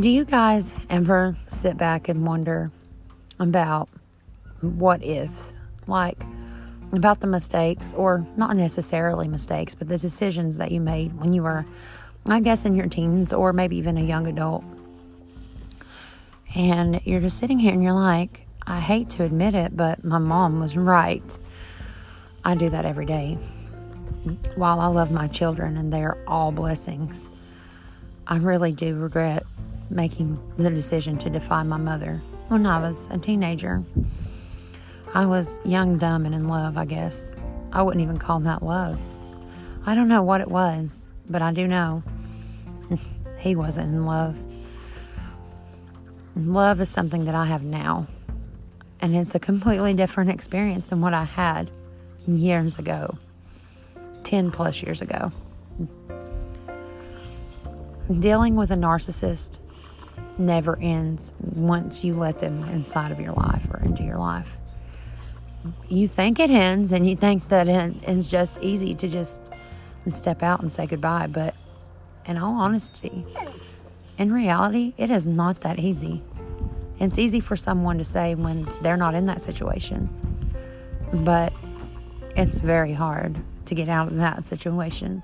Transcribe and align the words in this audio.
Do 0.00 0.08
you 0.08 0.24
guys 0.24 0.74
ever 0.90 1.36
sit 1.46 1.76
back 1.76 2.08
and 2.08 2.26
wonder 2.26 2.70
about 3.38 3.88
what 4.60 5.04
ifs? 5.04 5.52
Like 5.86 6.22
about 6.92 7.20
the 7.20 7.26
mistakes, 7.26 7.92
or 7.92 8.26
not 8.36 8.56
necessarily 8.56 9.28
mistakes, 9.28 9.74
but 9.74 9.88
the 9.88 9.98
decisions 9.98 10.58
that 10.58 10.70
you 10.70 10.80
made 10.80 11.18
when 11.18 11.32
you 11.32 11.42
were, 11.42 11.64
I 12.26 12.40
guess, 12.40 12.64
in 12.64 12.74
your 12.74 12.88
teens 12.88 13.32
or 13.32 13.52
maybe 13.52 13.76
even 13.76 13.96
a 13.96 14.02
young 14.02 14.26
adult. 14.26 14.64
And 16.54 17.00
you're 17.04 17.20
just 17.20 17.38
sitting 17.38 17.58
here 17.58 17.72
and 17.72 17.82
you're 17.82 17.92
like, 17.92 18.46
I 18.66 18.80
hate 18.80 19.10
to 19.10 19.24
admit 19.24 19.54
it, 19.54 19.76
but 19.76 20.04
my 20.04 20.18
mom 20.18 20.58
was 20.58 20.76
right. 20.76 21.38
I 22.44 22.54
do 22.54 22.70
that 22.70 22.84
every 22.84 23.06
day. 23.06 23.38
While 24.56 24.80
I 24.80 24.86
love 24.86 25.10
my 25.10 25.28
children 25.28 25.76
and 25.76 25.92
they 25.92 26.02
are 26.02 26.18
all 26.26 26.50
blessings, 26.50 27.28
I 28.26 28.38
really 28.38 28.72
do 28.72 28.96
regret 28.96 29.44
making 29.90 30.38
the 30.56 30.70
decision 30.70 31.16
to 31.18 31.30
defy 31.30 31.62
my 31.62 31.76
mother 31.76 32.20
when 32.48 32.66
I 32.66 32.80
was 32.80 33.08
a 33.10 33.18
teenager. 33.18 33.82
I 35.14 35.26
was 35.26 35.60
young, 35.64 35.98
dumb, 35.98 36.26
and 36.26 36.34
in 36.34 36.48
love, 36.48 36.76
I 36.76 36.84
guess. 36.84 37.34
I 37.72 37.82
wouldn't 37.82 38.02
even 38.02 38.16
call 38.16 38.40
that 38.40 38.62
love. 38.62 38.98
I 39.86 39.94
don't 39.94 40.08
know 40.08 40.22
what 40.22 40.40
it 40.40 40.48
was, 40.48 41.04
but 41.28 41.42
I 41.42 41.52
do 41.52 41.66
know 41.66 42.02
he 43.38 43.56
wasn't 43.56 43.90
in 43.90 44.04
love. 44.06 44.36
Love 46.34 46.80
is 46.80 46.88
something 46.88 47.24
that 47.24 47.34
I 47.34 47.46
have 47.46 47.62
now, 47.62 48.06
and 49.00 49.16
it's 49.16 49.34
a 49.34 49.40
completely 49.40 49.94
different 49.94 50.30
experience 50.30 50.88
than 50.88 51.00
what 51.00 51.14
I 51.14 51.24
had 51.24 51.70
years 52.26 52.78
ago 52.78 53.16
10 54.24 54.50
plus 54.50 54.82
years 54.82 55.00
ago. 55.00 55.30
Dealing 58.18 58.56
with 58.56 58.70
a 58.70 58.74
narcissist 58.74 59.60
never 60.38 60.78
ends 60.80 61.32
once 61.40 62.04
you 62.04 62.14
let 62.14 62.38
them 62.38 62.64
inside 62.64 63.12
of 63.12 63.20
your 63.20 63.32
life 63.32 63.66
or 63.70 63.80
into 63.80 64.02
your 64.02 64.18
life. 64.18 64.56
You 65.88 66.06
think 66.06 66.38
it 66.38 66.50
ends 66.50 66.92
and 66.92 67.08
you 67.08 67.16
think 67.16 67.48
that 67.48 67.68
it's 67.68 68.28
just 68.28 68.60
easy 68.60 68.94
to 68.96 69.08
just 69.08 69.52
step 70.06 70.42
out 70.42 70.60
and 70.60 70.70
say 70.70 70.86
goodbye, 70.86 71.26
but 71.26 71.54
in 72.26 72.36
all 72.36 72.54
honesty, 72.54 73.24
in 74.18 74.32
reality, 74.32 74.94
it 74.96 75.10
is 75.10 75.26
not 75.26 75.60
that 75.62 75.78
easy. 75.78 76.22
It's 76.98 77.18
easy 77.18 77.40
for 77.40 77.56
someone 77.56 77.98
to 77.98 78.04
say 78.04 78.34
when 78.34 78.68
they're 78.82 78.96
not 78.96 79.14
in 79.14 79.26
that 79.26 79.42
situation, 79.42 80.08
but 81.12 81.52
it's 82.36 82.60
very 82.60 82.92
hard 82.92 83.36
to 83.66 83.74
get 83.74 83.88
out 83.88 84.08
of 84.08 84.16
that 84.16 84.44
situation. 84.44 85.22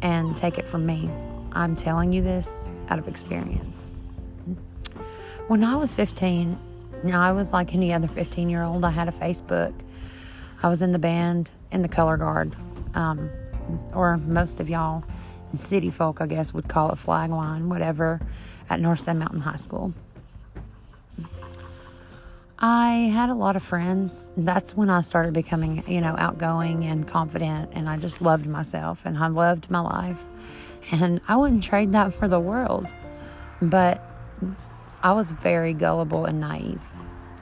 And 0.00 0.36
take 0.36 0.58
it 0.58 0.68
from 0.68 0.86
me, 0.86 1.10
I'm 1.58 1.74
telling 1.74 2.12
you 2.12 2.22
this 2.22 2.68
out 2.88 3.00
of 3.00 3.08
experience. 3.08 3.90
When 5.48 5.64
I 5.64 5.74
was 5.74 5.92
15, 5.92 6.56
I 7.12 7.32
was 7.32 7.52
like 7.52 7.74
any 7.74 7.92
other 7.92 8.06
15 8.06 8.48
year 8.48 8.62
old. 8.62 8.84
I 8.84 8.90
had 8.90 9.08
a 9.08 9.12
Facebook. 9.12 9.74
I 10.62 10.68
was 10.68 10.82
in 10.82 10.92
the 10.92 11.00
band 11.00 11.50
in 11.72 11.82
the 11.82 11.88
color 11.88 12.16
guard, 12.16 12.54
um, 12.94 13.28
or 13.92 14.18
most 14.18 14.60
of 14.60 14.70
y'all, 14.70 15.02
city 15.56 15.90
folk, 15.90 16.20
I 16.20 16.26
guess, 16.26 16.54
would 16.54 16.68
call 16.68 16.92
it 16.92 16.96
flag 16.96 17.30
line, 17.30 17.68
whatever, 17.68 18.20
at 18.70 18.78
North 18.78 19.00
Sand 19.00 19.18
Mountain 19.18 19.40
High 19.40 19.56
School. 19.56 19.92
I 22.60 23.10
had 23.12 23.30
a 23.30 23.34
lot 23.34 23.56
of 23.56 23.64
friends. 23.64 24.30
That's 24.36 24.76
when 24.76 24.90
I 24.90 25.00
started 25.00 25.34
becoming, 25.34 25.82
you 25.88 26.00
know, 26.00 26.14
outgoing 26.16 26.84
and 26.84 27.06
confident, 27.06 27.70
and 27.72 27.88
I 27.88 27.96
just 27.96 28.22
loved 28.22 28.46
myself 28.46 29.02
and 29.04 29.18
I 29.18 29.26
loved 29.26 29.72
my 29.72 29.80
life. 29.80 30.24
And 30.90 31.20
I 31.28 31.36
wouldn't 31.36 31.64
trade 31.64 31.92
that 31.92 32.14
for 32.14 32.28
the 32.28 32.40
world. 32.40 32.92
But 33.60 34.02
I 35.02 35.12
was 35.12 35.30
very 35.30 35.74
gullible 35.74 36.24
and 36.24 36.40
naive. 36.40 36.82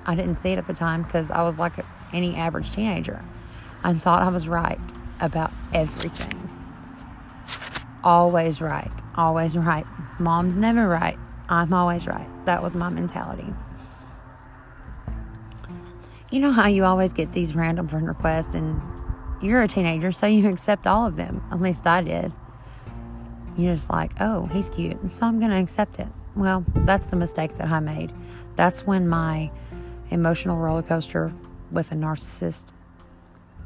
I 0.05 0.15
didn't 0.15 0.37
see 0.37 0.51
it 0.51 0.59
at 0.59 0.67
the 0.67 0.75
time 0.75 1.03
because 1.03 1.31
I 1.31 1.43
was 1.43 1.59
like 1.59 1.75
any 2.13 2.37
average 2.37 2.73
teenager. 2.73 3.25
I 3.83 3.95
thought 3.95 4.23
I 4.23 4.29
was 4.29 4.49
right 4.49 4.81
about 5.21 5.53
everything. 5.73 6.51
Always 8.05 8.61
right. 8.61 8.91
Always 9.15 9.57
right. 9.57 9.87
Mom's 10.19 10.59
never 10.59 10.87
right. 10.87 11.19
I'm 11.49 11.73
always 11.73 12.07
right. 12.07 12.29
That 12.47 12.63
was 12.63 12.75
my 12.75 12.89
mentality. 12.89 13.53
You 16.31 16.41
know 16.41 16.53
how 16.53 16.67
you 16.67 16.85
always 16.85 17.13
get 17.13 17.33
these 17.33 17.55
random 17.55 17.87
friend 17.87 18.07
requests 18.07 18.55
and 18.55 18.81
you're 19.41 19.63
a 19.63 19.69
teenager, 19.69 20.13
so 20.13 20.27
you 20.27 20.49
accept 20.49 20.87
all 20.87 21.07
of 21.07 21.17
them. 21.17 21.43
At 21.51 21.61
least 21.61 21.87
I 21.87 22.03
did. 22.03 22.33
You're 23.57 23.75
just 23.75 23.91
like, 23.91 24.13
oh, 24.21 24.47
he's 24.47 24.69
cute, 24.69 25.01
And 25.01 25.11
so 25.11 25.27
I'm 25.27 25.39
going 25.39 25.51
to 25.51 25.59
accept 25.59 25.99
it. 25.99 26.09
Well, 26.35 26.65
that's 26.75 27.07
the 27.07 27.17
mistake 27.17 27.55
that 27.55 27.69
I 27.69 27.81
made. 27.81 28.13
That's 28.57 28.87
when 28.87 29.09
my 29.09 29.51
emotional 30.11 30.59
roller 30.59 30.83
coaster 30.83 31.33
with 31.71 31.91
a 31.93 31.95
narcissist 31.95 32.73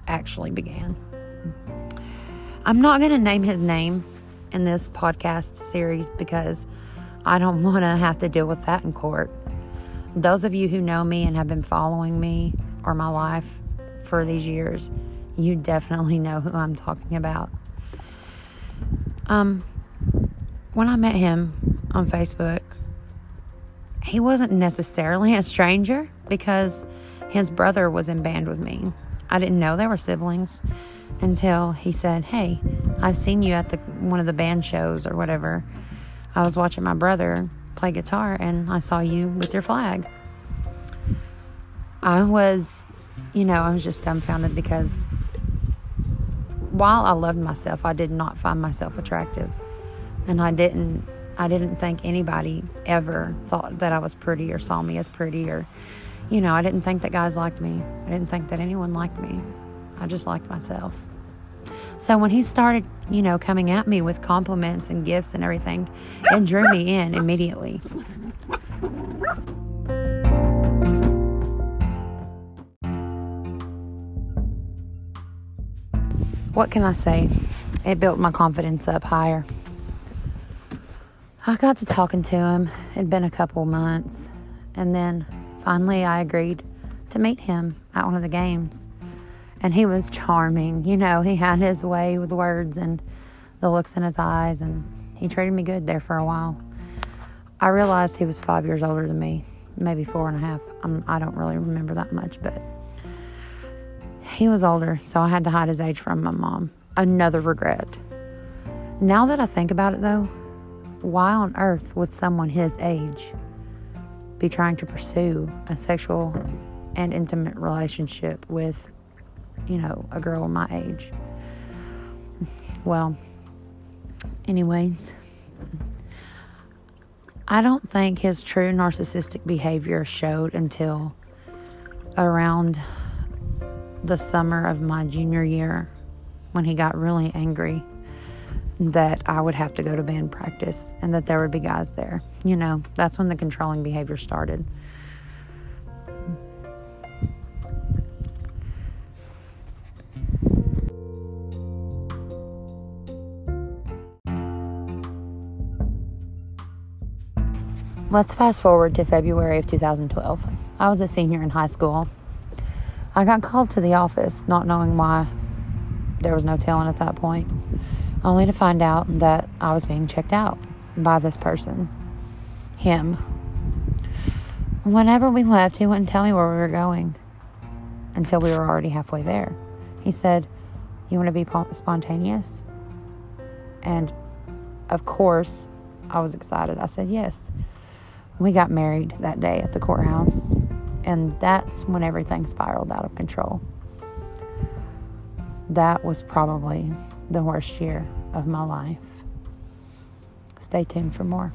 actually 0.06 0.50
began. 0.50 0.96
I'm 2.64 2.80
not 2.80 3.00
going 3.00 3.10
to 3.10 3.18
name 3.18 3.42
his 3.42 3.62
name 3.62 4.04
in 4.52 4.64
this 4.64 4.90
podcast 4.90 5.56
series 5.56 6.10
because 6.10 6.66
I 7.24 7.38
don't 7.38 7.62
want 7.64 7.82
to 7.82 7.96
have 7.96 8.18
to 8.18 8.28
deal 8.28 8.46
with 8.46 8.64
that 8.66 8.84
in 8.84 8.92
court. 8.92 9.30
Those 10.14 10.44
of 10.44 10.54
you 10.54 10.68
who 10.68 10.80
know 10.80 11.04
me 11.04 11.24
and 11.24 11.36
have 11.36 11.48
been 11.48 11.62
following 11.62 12.20
me 12.20 12.54
or 12.84 12.94
my 12.94 13.08
life 13.08 13.58
for 14.04 14.24
these 14.24 14.46
years, 14.46 14.90
you 15.36 15.56
definitely 15.56 16.18
know 16.18 16.40
who 16.40 16.52
I'm 16.56 16.74
talking 16.74 17.16
about. 17.16 17.50
Um, 19.26 19.62
when 20.80 20.88
I 20.88 20.96
met 20.96 21.14
him, 21.14 21.52
on 21.90 22.06
Facebook, 22.06 22.62
he 24.02 24.18
wasn't 24.18 24.50
necessarily 24.50 25.34
a 25.34 25.42
stranger 25.42 26.08
because 26.30 26.86
his 27.28 27.50
brother 27.50 27.90
was 27.90 28.08
in 28.08 28.22
band 28.22 28.48
with 28.48 28.58
me. 28.58 28.90
I 29.28 29.38
didn't 29.38 29.60
know 29.60 29.76
they 29.76 29.86
were 29.86 29.98
siblings 29.98 30.62
until 31.20 31.72
he 31.72 31.92
said, 31.92 32.24
"Hey, 32.24 32.60
I've 32.98 33.18
seen 33.18 33.42
you 33.42 33.52
at 33.52 33.68
the 33.68 33.76
one 33.76 34.20
of 34.20 34.24
the 34.24 34.32
band 34.32 34.64
shows 34.64 35.06
or 35.06 35.14
whatever. 35.14 35.62
I 36.34 36.44
was 36.44 36.56
watching 36.56 36.82
my 36.82 36.94
brother 36.94 37.50
play 37.74 37.92
guitar 37.92 38.38
and 38.40 38.72
I 38.72 38.78
saw 38.78 39.00
you 39.00 39.28
with 39.28 39.52
your 39.52 39.60
flag." 39.60 40.08
I 42.02 42.22
was, 42.22 42.86
you 43.34 43.44
know, 43.44 43.60
I 43.60 43.74
was 43.74 43.84
just 43.84 44.02
dumbfounded 44.02 44.54
because 44.54 45.06
while 46.70 47.04
I 47.04 47.12
loved 47.12 47.38
myself, 47.38 47.84
I 47.84 47.92
did 47.92 48.10
not 48.10 48.38
find 48.38 48.62
myself 48.62 48.96
attractive. 48.96 49.52
And 50.30 50.40
I 50.40 50.52
didn't 50.52 51.08
I 51.36 51.48
didn't 51.48 51.74
think 51.74 52.04
anybody 52.04 52.62
ever 52.86 53.34
thought 53.46 53.80
that 53.80 53.92
I 53.92 53.98
was 53.98 54.14
pretty 54.14 54.52
or 54.52 54.60
saw 54.60 54.80
me 54.80 54.96
as 54.96 55.08
pretty 55.08 55.50
or, 55.50 55.66
you 56.30 56.40
know, 56.40 56.54
I 56.54 56.62
didn't 56.62 56.82
think 56.82 57.02
that 57.02 57.10
guys 57.10 57.36
liked 57.36 57.60
me. 57.60 57.82
I 58.06 58.10
didn't 58.10 58.28
think 58.28 58.46
that 58.50 58.60
anyone 58.60 58.92
liked 58.92 59.18
me. 59.18 59.40
I 59.98 60.06
just 60.06 60.28
liked 60.28 60.48
myself. 60.48 60.96
So 61.98 62.16
when 62.16 62.30
he 62.30 62.44
started, 62.44 62.86
you 63.10 63.22
know, 63.22 63.40
coming 63.40 63.72
at 63.72 63.88
me 63.88 64.02
with 64.02 64.22
compliments 64.22 64.88
and 64.88 65.04
gifts 65.04 65.34
and 65.34 65.42
everything, 65.42 65.88
it 66.30 66.44
drew 66.44 66.70
me 66.70 66.94
in 66.94 67.16
immediately. 67.16 67.78
What 76.54 76.70
can 76.70 76.84
I 76.84 76.92
say? 76.92 77.28
It 77.84 77.98
built 77.98 78.20
my 78.20 78.30
confidence 78.30 78.86
up 78.86 79.02
higher. 79.02 79.44
I 81.46 81.56
got 81.56 81.78
to 81.78 81.86
talking 81.86 82.20
to 82.24 82.36
him. 82.36 82.70
It'd 82.94 83.08
been 83.08 83.24
a 83.24 83.30
couple 83.30 83.64
months. 83.64 84.28
And 84.76 84.94
then 84.94 85.24
finally 85.64 86.04
I 86.04 86.20
agreed 86.20 86.62
to 87.10 87.18
meet 87.18 87.40
him 87.40 87.76
at 87.94 88.04
one 88.04 88.14
of 88.14 88.20
the 88.20 88.28
games. 88.28 88.90
And 89.62 89.72
he 89.72 89.86
was 89.86 90.10
charming. 90.10 90.84
You 90.84 90.98
know, 90.98 91.22
he 91.22 91.36
had 91.36 91.58
his 91.58 91.82
way 91.82 92.18
with 92.18 92.30
words 92.30 92.76
and 92.76 93.00
the 93.60 93.70
looks 93.70 93.96
in 93.96 94.02
his 94.02 94.18
eyes. 94.18 94.60
And 94.60 94.84
he 95.16 95.28
treated 95.28 95.54
me 95.54 95.62
good 95.62 95.86
there 95.86 95.98
for 95.98 96.18
a 96.18 96.24
while. 96.24 96.60
I 97.58 97.68
realized 97.68 98.18
he 98.18 98.26
was 98.26 98.38
five 98.38 98.66
years 98.66 98.82
older 98.82 99.06
than 99.06 99.18
me, 99.18 99.44
maybe 99.78 100.04
four 100.04 100.28
and 100.28 100.36
a 100.36 100.40
half. 100.40 100.60
I'm, 100.82 101.02
I 101.08 101.18
don't 101.18 101.36
really 101.36 101.56
remember 101.56 101.94
that 101.94 102.12
much, 102.12 102.40
but 102.42 102.60
he 104.22 104.48
was 104.48 104.62
older, 104.62 104.98
so 105.00 105.20
I 105.20 105.28
had 105.28 105.44
to 105.44 105.50
hide 105.50 105.68
his 105.68 105.80
age 105.80 106.00
from 106.00 106.22
my 106.22 106.32
mom. 106.32 106.70
Another 106.98 107.40
regret. 107.40 107.88
Now 109.00 109.24
that 109.24 109.40
I 109.40 109.46
think 109.46 109.70
about 109.70 109.94
it, 109.94 110.02
though, 110.02 110.28
why 111.02 111.32
on 111.32 111.54
earth 111.56 111.96
would 111.96 112.12
someone 112.12 112.48
his 112.48 112.74
age 112.78 113.32
be 114.38 114.48
trying 114.48 114.76
to 114.76 114.86
pursue 114.86 115.50
a 115.68 115.76
sexual 115.76 116.34
and 116.96 117.12
intimate 117.12 117.56
relationship 117.56 118.44
with, 118.48 118.90
you 119.68 119.78
know, 119.78 120.06
a 120.10 120.20
girl 120.20 120.48
my 120.48 120.66
age? 120.70 121.12
Well, 122.84 123.16
anyways, 124.48 125.10
I 127.46 127.60
don't 127.60 127.88
think 127.88 128.20
his 128.20 128.42
true 128.42 128.72
narcissistic 128.72 129.46
behavior 129.46 130.04
showed 130.04 130.54
until 130.54 131.14
around 132.16 132.80
the 134.04 134.16
summer 134.16 134.66
of 134.66 134.80
my 134.80 135.04
junior 135.04 135.44
year 135.44 135.90
when 136.52 136.64
he 136.64 136.74
got 136.74 136.96
really 136.96 137.30
angry 137.34 137.82
that 138.80 139.22
I 139.26 139.42
would 139.42 139.54
have 139.54 139.74
to 139.74 139.82
go 139.82 139.94
to 139.94 140.02
band 140.02 140.32
practice 140.32 140.94
and 141.02 141.12
that 141.12 141.26
there 141.26 141.40
would 141.40 141.50
be 141.50 141.60
guys 141.60 141.92
there. 141.92 142.22
You 142.44 142.56
know, 142.56 142.82
that's 142.94 143.18
when 143.18 143.28
the 143.28 143.36
controlling 143.36 143.82
behavior 143.82 144.16
started. 144.16 144.64
Let's 158.10 158.34
fast 158.34 158.60
forward 158.60 158.96
to 158.96 159.04
February 159.04 159.58
of 159.58 159.68
2012. 159.68 160.44
I 160.80 160.88
was 160.88 161.00
a 161.00 161.06
senior 161.06 161.42
in 161.42 161.50
high 161.50 161.68
school. 161.68 162.08
I 163.14 163.24
got 163.24 163.42
called 163.42 163.70
to 163.70 163.80
the 163.80 163.94
office, 163.94 164.48
not 164.48 164.66
knowing 164.66 164.96
why. 164.96 165.28
There 166.20 166.34
was 166.34 166.44
no 166.44 166.56
telling 166.56 166.88
at 166.88 166.96
that 166.96 167.14
point, 167.14 167.48
only 168.24 168.46
to 168.46 168.52
find 168.52 168.82
out 168.82 169.06
that 169.20 169.48
I 169.60 169.72
was 169.72 169.84
being 169.84 170.06
checked 170.06 170.32
out 170.32 170.58
by 170.96 171.18
this 171.18 171.36
person. 171.36 171.88
Him. 172.76 173.14
Whenever 174.84 175.30
we 175.30 175.44
left, 175.44 175.76
he 175.76 175.86
wouldn't 175.86 176.08
tell 176.08 176.24
me 176.24 176.32
where 176.32 176.48
we 176.48 176.56
were 176.56 176.68
going 176.68 177.14
until 178.14 178.40
we 178.40 178.50
were 178.50 178.66
already 178.66 178.88
halfway 178.88 179.22
there. 179.22 179.54
He 180.02 180.12
said, 180.12 180.46
You 181.10 181.18
want 181.18 181.28
to 181.28 181.32
be 181.32 181.46
spontaneous? 181.72 182.64
And 183.82 184.12
of 184.88 185.04
course, 185.06 185.68
I 186.08 186.20
was 186.20 186.34
excited. 186.34 186.78
I 186.78 186.86
said, 186.86 187.08
Yes. 187.08 187.50
We 188.38 188.52
got 188.52 188.70
married 188.70 189.14
that 189.20 189.38
day 189.38 189.60
at 189.60 189.74
the 189.74 189.80
courthouse, 189.80 190.54
and 191.04 191.38
that's 191.40 191.84
when 191.84 192.02
everything 192.02 192.46
spiraled 192.46 192.90
out 192.90 193.04
of 193.04 193.14
control. 193.14 193.60
That 195.68 196.02
was 196.06 196.22
probably 196.22 196.90
the 197.30 197.42
worst 197.42 197.80
year 197.80 198.06
of 198.34 198.46
my 198.46 198.64
life. 198.64 198.98
Stay 200.58 200.84
tuned 200.84 201.14
for 201.14 201.24
more. 201.24 201.52